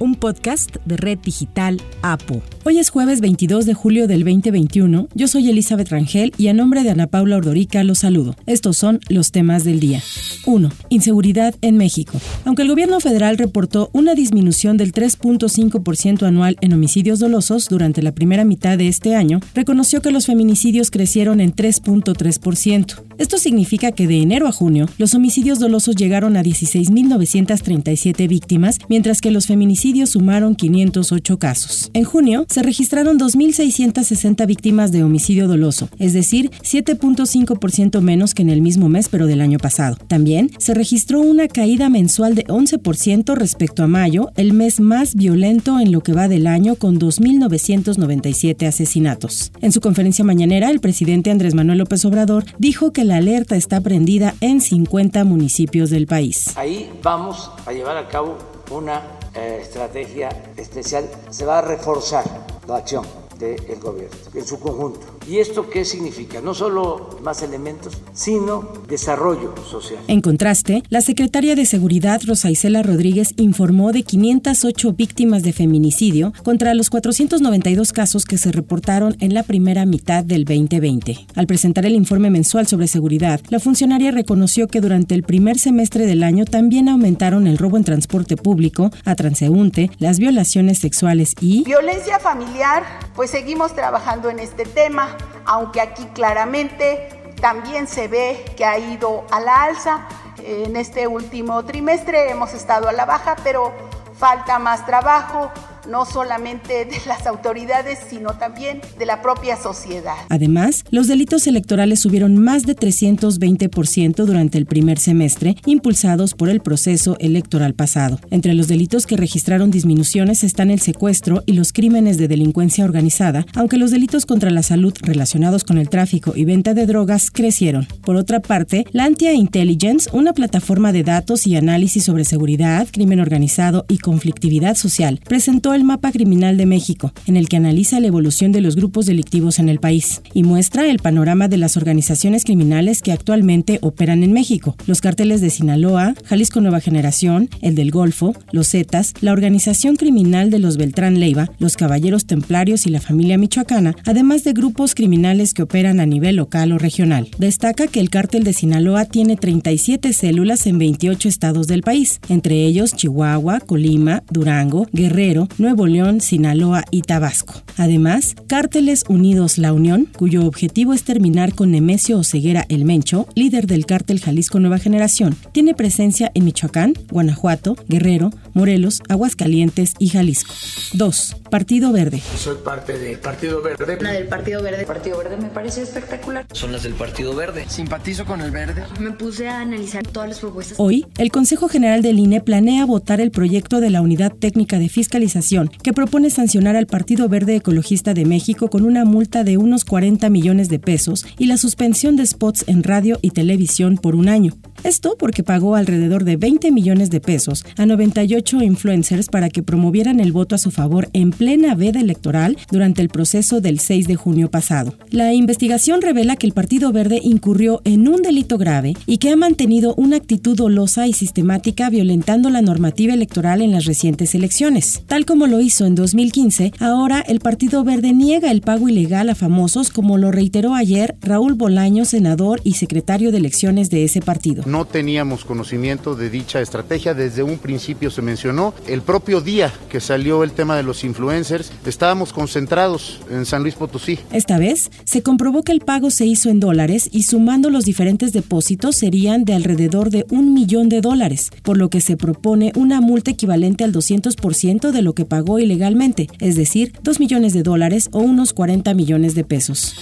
un 0.00 0.14
podcast 0.14 0.76
de 0.86 0.96
Red 0.96 1.18
Digital 1.18 1.80
APO. 2.02 2.42
Hoy 2.64 2.78
es 2.78 2.90
jueves 2.90 3.20
22 3.20 3.66
de 3.66 3.74
julio 3.74 4.08
del 4.08 4.24
2021. 4.24 5.08
Yo 5.14 5.28
soy 5.28 5.48
Elizabeth 5.50 5.90
Rangel 5.90 6.32
y 6.38 6.48
a 6.48 6.54
nombre 6.54 6.82
de 6.82 6.90
Ana 6.90 7.06
Paula 7.06 7.36
Ordorica 7.36 7.84
los 7.84 7.98
saludo. 7.98 8.34
Estos 8.46 8.78
son 8.78 9.00
los 9.08 9.30
temas 9.30 9.62
del 9.62 9.78
día. 9.78 10.02
1. 10.46 10.70
Inseguridad 10.88 11.54
en 11.60 11.76
México. 11.76 12.18
Aunque 12.46 12.62
el 12.62 12.68
gobierno 12.68 12.98
federal 13.00 13.36
reportó 13.36 13.90
una 13.92 14.14
disminución 14.14 14.78
del 14.78 14.92
3.5% 14.92 16.26
anual 16.26 16.56
en 16.62 16.72
homicidios 16.72 17.18
dolosos 17.18 17.68
durante 17.68 18.02
la 18.02 18.12
primera 18.12 18.44
mitad 18.44 18.78
de 18.78 18.88
este 18.88 19.14
año, 19.14 19.40
reconoció 19.54 20.00
que 20.00 20.10
los 20.10 20.26
feminicidios 20.26 20.90
crecieron 20.90 21.40
en 21.40 21.54
3.3%. 21.54 23.02
Esto 23.18 23.36
significa 23.36 23.92
que 23.92 24.06
de 24.06 24.22
enero 24.22 24.46
a 24.46 24.52
junio, 24.52 24.88
los 24.96 25.14
homicidios 25.14 25.58
dolosos 25.58 25.94
llegaron 25.94 26.38
a 26.38 26.42
16.937 26.42 28.26
víctimas, 28.28 28.78
mientras 28.88 29.20
que 29.20 29.30
los 29.30 29.46
feminicidios 29.46 29.89
sumaron 30.06 30.54
508 30.54 31.38
casos. 31.38 31.90
En 31.92 32.04
junio, 32.04 32.46
se 32.48 32.62
registraron 32.62 33.18
2.660 33.18 34.46
víctimas 34.46 34.92
de 34.92 35.02
homicidio 35.02 35.48
doloso, 35.48 35.88
es 35.98 36.12
decir, 36.12 36.50
7.5% 36.62 38.00
menos 38.00 38.34
que 38.34 38.42
en 38.42 38.50
el 38.50 38.62
mismo 38.62 38.88
mes 38.88 39.08
pero 39.08 39.26
del 39.26 39.40
año 39.40 39.58
pasado. 39.58 39.96
También 40.06 40.50
se 40.58 40.74
registró 40.74 41.20
una 41.20 41.48
caída 41.48 41.88
mensual 41.88 42.34
de 42.34 42.44
11% 42.46 43.34
respecto 43.34 43.82
a 43.82 43.86
mayo, 43.86 44.30
el 44.36 44.52
mes 44.52 44.80
más 44.80 45.14
violento 45.14 45.80
en 45.80 45.92
lo 45.92 46.02
que 46.02 46.12
va 46.12 46.28
del 46.28 46.46
año 46.46 46.76
con 46.76 46.98
2.997 46.98 48.66
asesinatos. 48.66 49.52
En 49.60 49.72
su 49.72 49.80
conferencia 49.80 50.24
mañanera, 50.24 50.70
el 50.70 50.80
presidente 50.80 51.30
Andrés 51.30 51.54
Manuel 51.54 51.78
López 51.78 52.04
Obrador 52.04 52.44
dijo 52.58 52.92
que 52.92 53.04
la 53.04 53.16
alerta 53.16 53.56
está 53.56 53.80
prendida 53.80 54.34
en 54.40 54.60
50 54.60 55.24
municipios 55.24 55.90
del 55.90 56.06
país. 56.06 56.56
Ahí 56.56 56.88
vamos 57.02 57.50
a 57.66 57.72
llevar 57.72 57.96
a 57.96 58.08
cabo 58.08 58.38
una 58.70 59.19
eh, 59.34 59.60
estrategia 59.62 60.28
especial. 60.56 61.08
Se 61.30 61.44
va 61.44 61.58
a 61.58 61.62
reforzar 61.62 62.24
la 62.66 62.76
acción 62.76 63.04
del 63.38 63.80
gobierno 63.80 64.16
en 64.34 64.46
su 64.46 64.58
conjunto. 64.58 65.19
¿Y 65.30 65.38
esto 65.38 65.70
qué 65.70 65.84
significa? 65.84 66.40
No 66.40 66.54
solo 66.54 67.20
más 67.22 67.42
elementos, 67.42 67.96
sino 68.12 68.72
desarrollo 68.88 69.54
social. 69.64 70.00
En 70.08 70.22
contraste, 70.22 70.82
la 70.88 71.02
secretaria 71.02 71.54
de 71.54 71.66
Seguridad 71.66 72.20
Rosa 72.26 72.50
Isela 72.50 72.82
Rodríguez 72.82 73.34
informó 73.36 73.92
de 73.92 74.02
508 74.02 74.92
víctimas 74.94 75.44
de 75.44 75.52
feminicidio 75.52 76.32
contra 76.42 76.74
los 76.74 76.90
492 76.90 77.92
casos 77.92 78.24
que 78.24 78.38
se 78.38 78.50
reportaron 78.50 79.16
en 79.20 79.32
la 79.32 79.44
primera 79.44 79.86
mitad 79.86 80.24
del 80.24 80.44
2020. 80.44 81.26
Al 81.36 81.46
presentar 81.46 81.86
el 81.86 81.94
informe 81.94 82.30
mensual 82.30 82.66
sobre 82.66 82.88
seguridad, 82.88 83.40
la 83.50 83.60
funcionaria 83.60 84.10
reconoció 84.10 84.66
que 84.66 84.80
durante 84.80 85.14
el 85.14 85.22
primer 85.22 85.60
semestre 85.60 86.06
del 86.06 86.24
año 86.24 86.44
también 86.44 86.88
aumentaron 86.88 87.46
el 87.46 87.56
robo 87.56 87.76
en 87.76 87.84
transporte 87.84 88.36
público, 88.36 88.90
a 89.04 89.14
transeúnte, 89.14 89.92
las 90.00 90.18
violaciones 90.18 90.78
sexuales 90.78 91.36
y 91.40 91.62
violencia 91.62 92.18
familiar, 92.18 92.82
pues 93.14 93.30
seguimos 93.30 93.76
trabajando 93.76 94.28
en 94.28 94.40
este 94.40 94.64
tema, 94.64 95.16
aunque 95.44 95.80
aquí 95.80 96.06
claramente 96.14 97.08
también 97.40 97.86
se 97.86 98.08
ve 98.08 98.44
que 98.56 98.64
ha 98.64 98.78
ido 98.78 99.24
a 99.30 99.40
la 99.40 99.62
alza. 99.64 100.06
En 100.42 100.76
este 100.76 101.06
último 101.06 101.64
trimestre 101.64 102.30
hemos 102.30 102.54
estado 102.54 102.88
a 102.88 102.92
la 102.92 103.04
baja, 103.04 103.36
pero 103.42 103.72
falta 104.18 104.58
más 104.58 104.86
trabajo 104.86 105.50
no 105.90 106.04
solamente 106.04 106.84
de 106.84 106.96
las 107.06 107.26
autoridades, 107.26 107.98
sino 108.08 108.34
también 108.34 108.80
de 108.98 109.06
la 109.06 109.22
propia 109.22 109.56
sociedad. 109.56 110.14
Además, 110.28 110.84
los 110.90 111.08
delitos 111.08 111.46
electorales 111.46 112.00
subieron 112.00 112.36
más 112.36 112.64
de 112.64 112.76
320% 112.76 114.24
durante 114.24 114.58
el 114.58 114.66
primer 114.66 114.98
semestre, 114.98 115.56
impulsados 115.66 116.34
por 116.34 116.48
el 116.48 116.60
proceso 116.60 117.16
electoral 117.18 117.74
pasado. 117.74 118.20
Entre 118.30 118.54
los 118.54 118.68
delitos 118.68 119.06
que 119.06 119.16
registraron 119.16 119.70
disminuciones 119.70 120.44
están 120.44 120.70
el 120.70 120.80
secuestro 120.80 121.42
y 121.46 121.54
los 121.54 121.72
crímenes 121.72 122.18
de 122.18 122.28
delincuencia 122.28 122.84
organizada, 122.84 123.46
aunque 123.54 123.78
los 123.78 123.90
delitos 123.90 124.26
contra 124.26 124.50
la 124.50 124.62
salud 124.62 124.94
relacionados 125.02 125.64
con 125.64 125.78
el 125.78 125.88
tráfico 125.88 126.32
y 126.36 126.44
venta 126.44 126.74
de 126.74 126.86
drogas 126.86 127.30
crecieron. 127.30 127.86
Por 128.04 128.16
otra 128.16 128.40
parte, 128.40 128.84
la 128.92 129.04
Antia 129.04 129.32
Intelligence, 129.32 130.08
una 130.12 130.32
plataforma 130.32 130.92
de 130.92 131.02
datos 131.02 131.46
y 131.46 131.56
análisis 131.56 132.04
sobre 132.04 132.24
seguridad, 132.24 132.86
crimen 132.90 133.20
organizado 133.20 133.86
y 133.88 133.98
conflictividad 133.98 134.76
social, 134.76 135.20
presentó 135.24 135.74
el 135.74 135.79
mapa 135.84 136.12
criminal 136.12 136.56
de 136.56 136.66
México, 136.66 137.12
en 137.26 137.36
el 137.36 137.48
que 137.48 137.56
analiza 137.56 138.00
la 138.00 138.06
evolución 138.06 138.52
de 138.52 138.60
los 138.60 138.76
grupos 138.76 139.06
delictivos 139.06 139.58
en 139.58 139.68
el 139.68 139.80
país 139.80 140.22
y 140.34 140.42
muestra 140.42 140.88
el 140.88 140.98
panorama 140.98 141.48
de 141.48 141.56
las 141.56 141.76
organizaciones 141.76 142.44
criminales 142.44 143.02
que 143.02 143.12
actualmente 143.12 143.78
operan 143.82 144.22
en 144.22 144.32
México, 144.32 144.76
los 144.86 145.00
carteles 145.00 145.40
de 145.40 145.50
Sinaloa, 145.50 146.14
Jalisco 146.24 146.60
Nueva 146.60 146.80
Generación, 146.80 147.48
el 147.62 147.74
del 147.74 147.90
Golfo, 147.90 148.34
los 148.52 148.68
Zetas, 148.68 149.14
la 149.20 149.32
organización 149.32 149.96
criminal 149.96 150.50
de 150.50 150.58
los 150.58 150.76
Beltrán 150.76 151.20
Leiva, 151.20 151.50
los 151.58 151.76
Caballeros 151.76 152.26
Templarios 152.26 152.86
y 152.86 152.90
la 152.90 153.00
familia 153.00 153.38
michoacana, 153.38 153.94
además 154.04 154.44
de 154.44 154.52
grupos 154.52 154.94
criminales 154.94 155.54
que 155.54 155.62
operan 155.62 156.00
a 156.00 156.06
nivel 156.06 156.36
local 156.36 156.72
o 156.72 156.78
regional. 156.78 157.28
Destaca 157.38 157.86
que 157.86 158.00
el 158.00 158.10
cártel 158.10 158.44
de 158.44 158.52
Sinaloa 158.52 159.04
tiene 159.04 159.36
37 159.36 160.12
células 160.12 160.66
en 160.66 160.78
28 160.78 161.28
estados 161.28 161.66
del 161.66 161.82
país, 161.82 162.20
entre 162.28 162.64
ellos 162.64 162.94
Chihuahua, 162.94 163.60
Colima, 163.60 164.22
Durango, 164.30 164.86
Guerrero, 164.92 165.48
Nuevo 165.70 165.86
León, 165.86 166.20
Sinaloa 166.20 166.84
y 166.90 167.02
Tabasco. 167.02 167.62
Además, 167.76 168.34
Cárteles 168.48 169.04
Unidos 169.06 169.56
La 169.56 169.72
Unión, 169.72 170.08
cuyo 170.18 170.44
objetivo 170.44 170.94
es 170.94 171.04
terminar 171.04 171.54
con 171.54 171.70
Nemesio 171.70 172.18
Oseguera 172.18 172.66
El 172.68 172.84
Mencho, 172.84 173.28
líder 173.36 173.68
del 173.68 173.86
cártel 173.86 174.18
Jalisco 174.18 174.58
Nueva 174.58 174.80
Generación, 174.80 175.36
tiene 175.52 175.74
presencia 175.74 176.32
en 176.34 176.44
Michoacán, 176.44 176.94
Guanajuato, 177.08 177.76
Guerrero, 177.88 178.30
Morelos, 178.52 179.00
Aguascalientes 179.08 179.94
y 180.00 180.08
Jalisco. 180.08 180.52
2. 180.94 181.39
Partido 181.50 181.92
Verde. 181.92 182.22
Soy 182.38 182.56
parte 182.64 182.96
del 182.96 183.18
Partido 183.18 183.60
Verde. 183.60 183.98
La 184.00 184.12
del 184.12 184.28
Partido 184.28 184.62
Verde. 184.62 184.86
Partido 184.86 185.18
Verde 185.18 185.36
me 185.36 185.48
parece 185.48 185.82
espectacular. 185.82 186.46
Son 186.52 186.70
las 186.70 186.84
del 186.84 186.94
Partido 186.94 187.34
Verde. 187.34 187.64
Simpatizo 187.68 188.24
con 188.24 188.40
el 188.40 188.52
verde. 188.52 188.84
Me 189.00 189.10
puse 189.10 189.48
a 189.48 189.60
analizar 189.60 190.06
todas 190.06 190.28
las 190.28 190.38
propuestas. 190.38 190.78
Hoy, 190.78 191.06
el 191.18 191.32
Consejo 191.32 191.68
General 191.68 192.02
del 192.02 192.20
INE 192.20 192.40
planea 192.40 192.86
votar 192.86 193.20
el 193.20 193.32
proyecto 193.32 193.80
de 193.80 193.90
la 193.90 194.00
Unidad 194.00 194.32
Técnica 194.32 194.78
de 194.78 194.88
Fiscalización 194.88 195.70
que 195.82 195.92
propone 195.92 196.30
sancionar 196.30 196.76
al 196.76 196.86
Partido 196.86 197.28
Verde 197.28 197.56
Ecologista 197.56 198.14
de 198.14 198.24
México 198.24 198.70
con 198.70 198.84
una 198.84 199.04
multa 199.04 199.42
de 199.42 199.58
unos 199.58 199.84
40 199.84 200.30
millones 200.30 200.68
de 200.68 200.78
pesos 200.78 201.26
y 201.36 201.46
la 201.46 201.56
suspensión 201.56 202.14
de 202.14 202.26
spots 202.26 202.64
en 202.68 202.84
radio 202.84 203.18
y 203.22 203.30
televisión 203.30 203.96
por 203.96 204.14
un 204.14 204.28
año. 204.28 204.52
Esto 204.84 205.16
porque 205.18 205.42
pagó 205.42 205.74
alrededor 205.74 206.24
de 206.24 206.36
20 206.36 206.70
millones 206.70 207.10
de 207.10 207.20
pesos 207.20 207.66
a 207.76 207.84
98 207.84 208.62
influencers 208.62 209.28
para 209.28 209.50
que 209.50 209.62
promovieran 209.62 210.20
el 210.20 210.32
voto 210.32 210.54
a 210.54 210.58
su 210.58 210.70
favor 210.70 211.08
en 211.12 211.32
plena 211.40 211.74
veda 211.74 212.00
electoral 212.00 212.58
durante 212.70 213.00
el 213.00 213.08
proceso 213.08 213.62
del 213.62 213.78
6 213.78 214.06
de 214.06 214.14
junio 214.14 214.50
pasado. 214.50 214.92
La 215.08 215.32
investigación 215.32 216.02
revela 216.02 216.36
que 216.36 216.46
el 216.46 216.52
Partido 216.52 216.92
Verde 216.92 217.18
incurrió 217.24 217.80
en 217.84 218.08
un 218.08 218.20
delito 218.20 218.58
grave 218.58 218.92
y 219.06 219.16
que 219.16 219.30
ha 219.30 219.36
mantenido 219.36 219.94
una 219.94 220.16
actitud 220.16 220.54
dolosa 220.54 221.06
y 221.06 221.14
sistemática 221.14 221.88
violentando 221.88 222.50
la 222.50 222.60
normativa 222.60 223.14
electoral 223.14 223.62
en 223.62 223.72
las 223.72 223.86
recientes 223.86 224.34
elecciones. 224.34 225.02
Tal 225.06 225.24
como 225.24 225.46
lo 225.46 225.62
hizo 225.62 225.86
en 225.86 225.94
2015, 225.94 226.74
ahora 226.78 227.20
el 227.20 227.40
Partido 227.40 227.84
Verde 227.84 228.12
niega 228.12 228.50
el 228.50 228.60
pago 228.60 228.90
ilegal 228.90 229.30
a 229.30 229.34
famosos 229.34 229.88
como 229.88 230.18
lo 230.18 230.30
reiteró 230.30 230.74
ayer 230.74 231.16
Raúl 231.22 231.54
Bolaño, 231.54 232.04
senador 232.04 232.60
y 232.64 232.74
secretario 232.74 233.32
de 233.32 233.38
elecciones 233.38 233.88
de 233.88 234.04
ese 234.04 234.20
partido. 234.20 234.62
No 234.66 234.84
teníamos 234.84 235.46
conocimiento 235.46 236.16
de 236.16 236.28
dicha 236.28 236.60
estrategia, 236.60 237.14
desde 237.14 237.42
un 237.42 237.56
principio 237.56 238.10
se 238.10 238.20
mencionó. 238.20 238.74
El 238.86 239.00
propio 239.00 239.40
día 239.40 239.72
que 239.88 240.00
salió 240.00 240.44
el 240.44 240.52
tema 240.52 240.76
de 240.76 240.82
los 240.82 241.02
influencers, 241.02 241.29
estábamos 241.32 242.32
concentrados 242.32 243.20
en 243.30 243.46
San 243.46 243.62
Luis 243.62 243.74
Potosí. 243.74 244.18
Esta 244.32 244.58
vez 244.58 244.90
se 245.04 245.22
comprobó 245.22 245.62
que 245.62 245.72
el 245.72 245.80
pago 245.80 246.10
se 246.10 246.26
hizo 246.26 246.50
en 246.50 246.60
dólares 246.60 247.08
y 247.12 247.24
sumando 247.24 247.70
los 247.70 247.84
diferentes 247.84 248.32
depósitos 248.32 248.96
serían 248.96 249.44
de 249.44 249.54
alrededor 249.54 250.10
de 250.10 250.26
un 250.30 250.52
millón 250.54 250.88
de 250.88 251.00
dólares, 251.00 251.50
por 251.62 251.78
lo 251.78 251.90
que 251.90 252.00
se 252.00 252.16
propone 252.16 252.72
una 252.76 253.00
multa 253.00 253.30
equivalente 253.30 253.84
al 253.84 253.92
200% 253.92 254.90
de 254.90 255.02
lo 255.02 255.14
que 255.14 255.24
pagó 255.24 255.58
ilegalmente, 255.58 256.28
es 256.38 256.56
decir, 256.56 256.92
2 257.02 257.20
millones 257.20 257.54
de 257.54 257.62
dólares 257.62 258.08
o 258.12 258.20
unos 258.20 258.52
40 258.52 258.92
millones 258.94 259.34
de 259.34 259.44
pesos. 259.44 259.94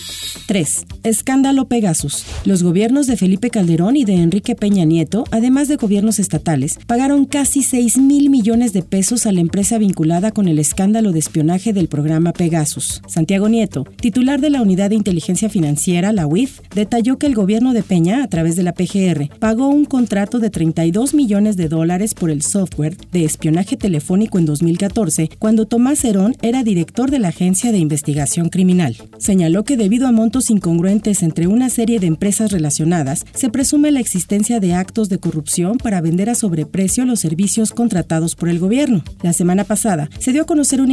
3. 0.47 0.87
Escándalo 1.05 1.69
Pegasus. 1.69 2.25
Los 2.45 2.63
gobiernos 2.63 3.07
de 3.07 3.17
Felipe 3.17 3.51
Calderón 3.51 3.97
y 3.97 4.05
de 4.05 4.15
Enrique 4.15 4.55
Peña 4.55 4.85
Nieto, 4.85 5.25
además 5.31 5.69
de 5.69 5.77
gobiernos 5.77 6.19
estatales, 6.19 6.79
pagaron 6.87 7.25
casi 7.25 7.63
6 7.63 7.99
mil 7.99 8.09
mil 8.09 8.31
millones 8.31 8.73
de 8.73 8.83
pesos 8.83 9.27
a 9.27 9.33
la 9.33 9.41
empresa 9.41 9.77
vinculada 9.77 10.31
con 10.33 10.49
el 10.49 10.59
escándalo 10.59 11.13
de 11.13 11.18
espionaje 11.19 11.73
del 11.73 11.89
programa 11.89 12.33
Pegasus. 12.33 13.03
Santiago 13.07 13.49
Nieto, 13.49 13.85
titular 14.01 14.41
de 14.41 14.51
la 14.51 14.63
Unidad 14.63 14.91
de 14.91 14.97
Inteligencia 14.97 15.51
Financiera, 15.51 16.13
la 16.13 16.27
UIF, 16.27 16.61
detalló 16.75 17.19
que 17.19 17.27
el 17.27 17.35
gobierno 17.35 17.73
de 17.73 17.83
Peña, 17.83 18.23
a 18.23 18.29
través 18.29 18.57
de 18.57 18.63
la 18.63 18.73
PGR, 18.73 19.29
pagó 19.39 19.69
un 19.69 19.85
contrato 19.85 20.39
de 20.39 20.51
32 20.51 21.15
millones 21.15 21.57
de 21.57 21.69
dólares 21.69 22.15
por 22.15 22.31
el 22.31 22.43
software 22.43 22.97
de 23.13 23.25
espionaje 23.25 23.77
telefónico 23.77 24.39
en 24.39 24.47
2014, 24.47 25.31
cuando 25.39 25.67
Tomás 25.67 26.05
Herón 26.05 26.35
era 26.43 26.63
director 26.63 27.11
de 27.11 27.19
la 27.19 27.29
Agencia 27.29 27.73
de 27.73 27.79
Investigación 27.79 28.49
Criminal. 28.49 28.97
Señaló 29.19 29.65
que 29.65 29.77
debido 29.77 30.07
a 30.07 30.13
montos 30.13 30.51
incongruentes 30.51 31.23
entre 31.23 31.47
una 31.47 31.71
serie 31.71 32.01
de 32.01 32.07
empresas 32.07 32.53
relacionadas, 32.53 33.25
se 33.35 33.51
presume 33.51 33.91
la 33.91 34.01
existencia 34.01 34.61
de 34.61 34.75
actos 34.75 35.09
de 35.09 35.19
corrupción 35.19 35.79
para 35.79 36.01
vender 36.01 36.31
a 36.31 36.35
sobreprecio 36.35 37.05
los 37.05 37.21
servicios 37.21 37.73
contratados 37.73 38.35
por 38.35 38.49
el 38.49 38.59
gobierno. 38.59 39.03
La 39.23 39.33
semana 39.33 39.65
pasada 39.65 40.09
se 40.19 40.33
dio 40.33 40.43
a 40.43 40.47
conocer 40.47 40.81
una 40.81 40.93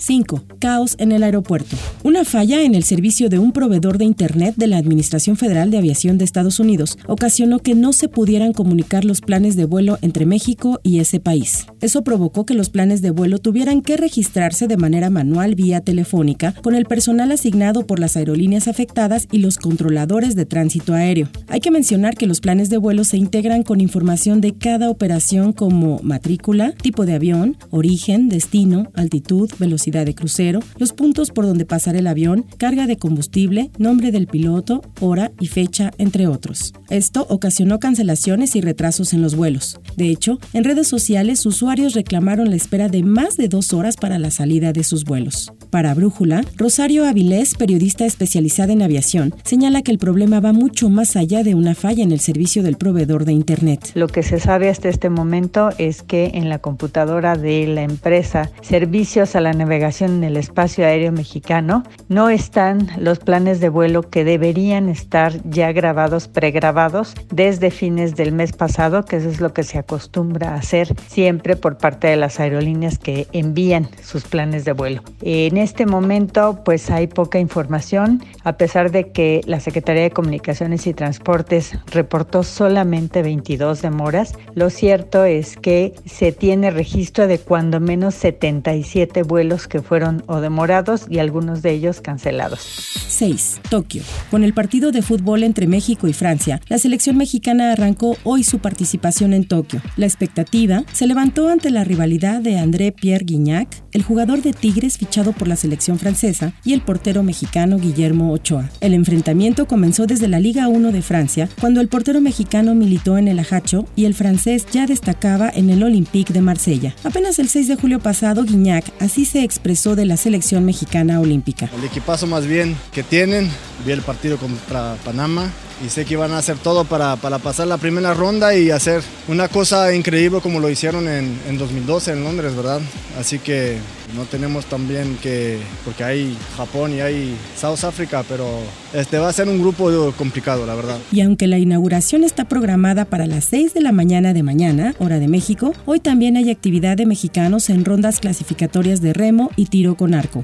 5. 0.08 0.46
Caos 0.60 0.96
en 1.00 1.12
el 1.12 1.22
aeropuerto. 1.22 1.76
Una 2.02 2.24
falla 2.24 2.62
en 2.62 2.76
el 2.76 2.86
servicio 2.86 3.28
de 3.28 3.40
un 3.40 3.52
proveedor 3.52 3.98
de 3.98 4.06
Internet 4.06 4.56
de 4.56 4.68
la 4.68 4.78
Administración 4.78 5.36
Federal 5.36 5.70
de 5.70 5.80
Aviación 5.80 6.18
de 6.18 6.24
Estados 6.24 6.62
Unidos 6.62 6.98
ocasionó 7.08 7.60
que 7.60 7.76
no 7.76 7.92
se 7.92 8.08
pudieran 8.08 8.54
comunicar 8.54 9.04
los 9.04 9.20
planes 9.20 9.58
de 9.58 9.66
vuelo 9.66 10.00
entre 10.02 10.26
México 10.26 10.80
y 10.82 11.00
ese 11.00 11.20
país. 11.20 11.66
Eso 11.82 12.06
provocó 12.06 12.46
que 12.46 12.54
los 12.54 12.70
planes 12.70 13.02
de 13.02 13.12
vuelo 13.12 13.40
tuvieran 13.40 13.82
que 13.82 13.98
registrarse 13.98 14.70
de 14.70 14.78
manera 14.78 15.10
manual 15.10 15.56
vía 15.56 15.82
telefónica 15.82 16.54
con 16.64 16.74
el 16.74 16.86
personal 16.86 17.30
asignado 17.34 17.86
por 17.86 18.00
las 18.00 18.16
aerolíneas 18.16 18.70
afectadas 18.70 19.28
y 19.30 19.40
los 19.40 19.58
controladores 19.58 20.36
de 20.36 20.46
tránsito 20.46 20.94
aéreo. 20.94 21.28
Hay 21.50 21.60
que 21.60 21.70
mencionar 21.70 22.16
que 22.16 22.28
los 22.28 22.40
planes 22.40 22.70
de 22.70 22.78
vuelo 22.78 23.04
se 23.04 23.18
integran 23.18 23.64
con 23.64 23.82
información 23.82 24.40
de 24.40 24.54
cada 24.54 24.90
operación 24.90 25.52
como 25.52 26.00
matrícula, 26.02 26.72
tipo 26.72 27.06
de 27.06 27.16
avión, 27.16 27.58
origen, 27.72 28.30
destino, 28.30 28.90
altitud, 28.94 29.52
velocidad 29.60 29.97
de 30.06 30.16
crucero, 30.16 30.60
los 30.78 30.94
puntos 30.94 31.32
por 31.32 31.46
donde 31.46 31.66
pasará 31.66 32.00
el 32.00 32.08
avión, 32.08 32.46
carga 32.58 32.88
de 32.88 32.98
combustible, 32.98 33.72
nombre 33.78 34.12
del 34.12 34.28
piloto, 34.28 34.82
hora 35.00 35.32
y 35.40 35.48
fecha, 35.48 35.92
entre 35.98 36.28
otros. 36.28 36.74
Esto 36.90 37.26
ocasionó 37.30 37.80
cancelaciones 37.80 38.56
y 38.56 38.62
retrasos 38.62 39.14
en 39.14 39.22
los 39.22 39.36
vuelos. 39.36 39.80
De 39.96 40.10
hecho, 40.10 40.40
en 40.54 40.64
redes 40.64 40.88
sociales 40.88 41.46
usuarios 41.46 41.94
reclamaron 41.94 42.50
la 42.50 42.56
espera 42.56 42.88
de 42.90 43.04
más 43.04 43.38
de 43.38 43.48
dos 43.48 43.74
horas 43.74 43.98
para 43.98 44.20
la 44.20 44.32
salida 44.32 44.74
de 44.74 44.84
sus 44.84 45.04
vuelos. 45.04 45.54
Para 45.70 45.94
Brújula, 45.94 46.44
Rosario 46.56 47.06
Avilés, 47.06 47.56
periodista 47.56 48.06
especializada 48.06 48.74
en 48.74 48.82
aviación, 48.82 49.34
señala 49.44 49.82
que 49.82 49.92
el 49.92 49.98
problema 49.98 50.40
va 50.40 50.54
mucho 50.54 50.90
más 50.90 51.16
allá 51.16 51.44
de 51.44 51.56
una 51.56 51.76
falla 51.76 52.04
en 52.04 52.12
el 52.12 52.20
servicio 52.20 52.64
del 52.64 52.78
proveedor 52.78 53.26
de 53.26 53.34
Internet. 53.34 53.92
Lo 53.96 54.08
que 54.08 54.24
se 54.24 54.40
sabe 54.40 54.70
hasta 54.70 54.90
este 54.90 55.10
momento 55.10 55.70
es 55.78 56.04
que 56.04 56.32
en 56.34 56.50
la 56.50 56.60
computadora 56.60 57.36
de 57.36 57.68
la 57.68 57.84
empresa 57.84 58.50
Servicios 58.62 59.36
a 59.36 59.42
la 59.42 59.54
Navegación 59.54 59.87
navegación 59.88 60.18
en 60.18 60.24
el 60.26 60.38
espacio 60.38 60.86
aéreo 60.86 61.14
mexicano, 61.14 61.84
no 62.10 62.30
están 62.30 62.90
los 62.98 63.20
planes 63.20 63.62
de 63.62 63.70
vuelo 63.70 64.02
que 64.02 64.26
deberían 64.26 64.90
estar 64.90 65.34
ya 65.50 65.72
grabados, 65.72 66.28
pregrabados 66.28 67.14
desde 67.32 67.72
fines 67.72 68.16
del 68.16 68.34
mes 68.34 68.52
pasado, 68.52 69.06
que 69.06 69.16
eso 69.16 69.30
es 69.30 69.40
lo 69.40 69.54
que 69.54 69.64
se 69.64 69.78
acostumbra 69.78 70.50
a 70.50 70.56
hacer 70.56 70.94
siempre 71.08 71.56
por 71.56 71.78
parte 71.78 72.08
de 72.08 72.18
las 72.18 72.40
aerolíneas 72.42 72.98
que 72.98 73.28
envían 73.32 73.88
sus 74.04 74.26
planes 74.26 74.66
de 74.66 74.74
vuelo. 74.74 75.04
En 75.22 75.56
este 75.56 75.86
momento, 75.86 76.62
pues 76.66 76.90
hay 76.90 77.08
poca 77.08 77.40
información, 77.40 78.22
a 78.44 78.58
pesar 78.58 78.92
de 78.92 79.12
que 79.12 79.42
la 79.46 79.62
Secretaría 79.62 80.04
de 80.04 80.12
Comunicaciones 80.12 80.86
y 80.86 80.94
Transportes 80.94 81.78
reportó 81.92 82.44
solamente 82.44 83.22
22 83.22 83.82
demoras. 83.82 84.34
Lo 84.54 84.70
cierto 84.70 85.24
es 85.24 85.56
que 85.56 85.94
se 86.06 86.34
tiene 86.34 86.72
registro 86.72 87.28
de 87.28 87.40
cuando 87.40 87.80
menos 87.80 88.16
77 88.16 89.24
vuelos 89.24 89.68
que 89.68 89.77
fueron 89.82 90.24
o 90.28 90.42
demorados 90.42 91.06
y 91.10 91.20
algunos 91.20 91.62
de 91.62 91.72
ellos 91.72 92.02
cancelados. 92.02 92.60
6. 93.08 93.62
Tokio. 93.70 94.04
Con 94.30 94.44
el 94.44 94.54
partido 94.54 94.92
de 94.92 95.02
fútbol 95.02 95.44
entre 95.44 95.68
México 95.68 96.08
y 96.08 96.14
Francia, 96.14 96.62
la 96.68 96.78
selección 96.78 97.18
mexicana 97.18 97.72
arrancó 97.72 98.18
hoy 98.24 98.44
su 98.44 98.60
participación 98.60 99.34
en 99.34 99.48
Tokio. 99.48 99.82
La 99.96 100.06
expectativa 100.06 100.84
se 100.92 101.08
levantó 101.08 101.50
ante 101.50 101.70
la 101.72 101.84
rivalidad 101.84 102.42
de 102.42 102.58
André 102.58 102.92
Pierre 102.92 103.26
Guignac, 103.26 103.84
el 103.92 104.04
jugador 104.04 104.42
de 104.42 104.54
Tigres 104.54 104.98
fichado 104.98 105.32
por 105.32 105.48
la 105.48 105.56
selección 105.56 105.98
francesa, 105.98 106.54
y 106.64 106.74
el 106.74 106.82
portero 106.82 107.24
mexicano 107.24 107.78
Guillermo 107.78 108.32
Ochoa. 108.32 108.70
El 108.82 108.94
enfrentamiento 108.94 109.68
comenzó 109.68 110.06
desde 110.06 110.28
la 110.28 110.40
Liga 110.40 110.68
1 110.68 110.92
de 110.92 111.02
Francia, 111.02 111.50
cuando 111.60 111.82
el 111.82 111.88
portero 111.88 112.22
mexicano 112.22 112.76
militó 112.76 113.18
en 113.18 113.28
el 113.28 113.40
Ajacho 113.40 113.86
y 113.96 114.06
el 114.06 114.14
francés 114.14 114.66
ya 114.72 114.86
destacaba 114.86 115.50
en 115.50 115.70
el 115.70 115.84
Olympique 115.84 116.34
de 116.34 116.42
Marsella. 116.42 116.96
Apenas 117.04 117.40
el 117.40 117.50
6 117.50 117.68
de 117.68 117.76
julio 117.76 118.00
pasado, 118.00 118.44
Guignac 118.44 118.86
así 119.00 119.26
se 119.26 119.44
de 119.68 120.06
la 120.06 120.16
selección 120.16 120.64
mexicana 120.64 121.20
olímpica. 121.20 121.70
El 121.78 121.84
equipazo 121.84 122.26
más 122.26 122.48
bien 122.48 122.78
que 122.94 123.04
tienen, 123.04 123.52
vi 123.86 123.92
el 123.92 124.02
partido 124.02 124.38
contra 124.38 124.96
Panamá, 125.04 125.52
y 125.86 125.90
sé 125.90 126.06
que 126.06 126.18
van 126.18 126.32
a 126.32 126.40
hacer 126.40 126.58
todo 126.58 126.86
para, 126.86 127.16
para, 127.18 127.40
pasar 127.40 127.68
la 127.68 127.78
primera 127.78 128.14
ronda 128.14 128.56
y 128.56 128.72
hacer 128.72 129.02
una 129.28 129.48
cosa 129.48 129.94
increíble 129.94 130.40
como 130.42 130.60
lo 130.60 130.70
hicieron 130.70 131.08
en, 131.08 131.40
en 131.48 131.58
2012 131.58 132.14
en 132.14 132.24
Londres, 132.24 132.56
¿verdad? 132.56 132.82
Así 133.20 133.40
que 133.40 133.78
no 134.16 134.24
tenemos 134.26 134.66
también 134.66 135.18
que, 135.22 135.60
porque 135.84 136.04
hay 136.04 136.38
Japón 136.56 136.94
y 136.94 137.02
hay 137.02 137.36
South 137.56 137.84
Africa, 137.84 138.24
pero 138.28 138.48
este 138.94 139.20
va 139.20 139.30
a 139.30 139.34
ser 139.34 139.50
un 139.50 139.60
grupo 139.60 139.92
complicado, 140.18 140.66
la 140.66 140.76
verdad. 140.76 140.98
Y 141.12 141.22
aunque 141.22 141.48
la 141.48 141.58
inauguración 141.58 142.24
está 142.24 142.46
programada 142.46 143.06
para 143.06 143.28
las 143.28 143.46
6 143.46 143.74
de 143.74 143.82
la 143.82 143.92
mañana 143.92 144.34
de 144.34 144.44
mañana, 144.44 144.96
hora 145.00 145.20
de 145.20 145.28
México, 145.28 145.74
hoy 145.86 146.00
también 146.00 146.38
hay 146.38 146.50
actividad 146.50 146.98
de 146.98 147.06
mexicanos 147.06 147.70
en 147.70 147.86
rondas 147.86 148.20
clasificatorias 148.20 149.02
de 149.02 149.14
remo 149.14 149.52
y 149.56 149.66
tiro 149.66 149.96
con 149.96 150.14
arco. 150.14 150.44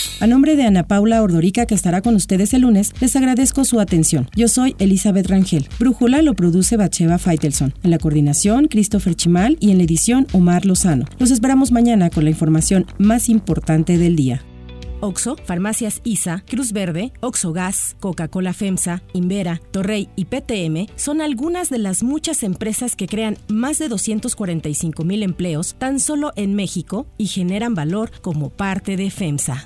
A 0.21 0.27
nombre 0.27 0.55
de 0.55 0.65
Ana 0.65 0.83
Paula 0.83 1.23
Ordorica, 1.23 1.65
que 1.65 1.73
estará 1.73 2.03
con 2.03 2.13
ustedes 2.13 2.53
el 2.53 2.61
lunes, 2.61 2.93
les 3.01 3.15
agradezco 3.15 3.65
su 3.65 3.79
atención. 3.79 4.29
Yo 4.35 4.47
soy 4.47 4.75
Elizabeth 4.77 5.25
Rangel. 5.25 5.67
Brújula 5.79 6.21
lo 6.21 6.35
produce 6.35 6.77
Bacheva 6.77 7.17
Faitelson. 7.17 7.73
En 7.81 7.89
la 7.89 7.97
coordinación, 7.97 8.67
Christopher 8.67 9.15
Chimal 9.15 9.57
y 9.59 9.71
en 9.71 9.79
la 9.79 9.83
edición, 9.83 10.27
Omar 10.31 10.67
Lozano. 10.67 11.05
Los 11.17 11.31
esperamos 11.31 11.71
mañana 11.71 12.11
con 12.11 12.23
la 12.23 12.29
información 12.29 12.85
más 12.99 13.29
importante 13.29 13.97
del 13.97 14.15
día. 14.15 14.43
Oxo, 14.99 15.37
Farmacias 15.43 16.01
ISA, 16.03 16.43
Cruz 16.47 16.71
Verde, 16.71 17.13
Oxo 17.21 17.51
Gas, 17.51 17.95
Coca-Cola 17.99 18.53
FEMSA, 18.53 19.01
Invera, 19.13 19.59
Torrey 19.71 20.07
y 20.15 20.25
PTM 20.25 20.85
son 20.97 21.21
algunas 21.21 21.71
de 21.71 21.79
las 21.79 22.03
muchas 22.03 22.43
empresas 22.43 22.95
que 22.95 23.07
crean 23.07 23.39
más 23.47 23.79
de 23.79 23.87
245 23.87 25.03
mil 25.03 25.23
empleos 25.23 25.73
tan 25.79 25.99
solo 25.99 26.31
en 26.35 26.53
México 26.53 27.07
y 27.17 27.25
generan 27.25 27.73
valor 27.73 28.11
como 28.21 28.51
parte 28.51 28.97
de 28.97 29.09
FEMSA. 29.09 29.65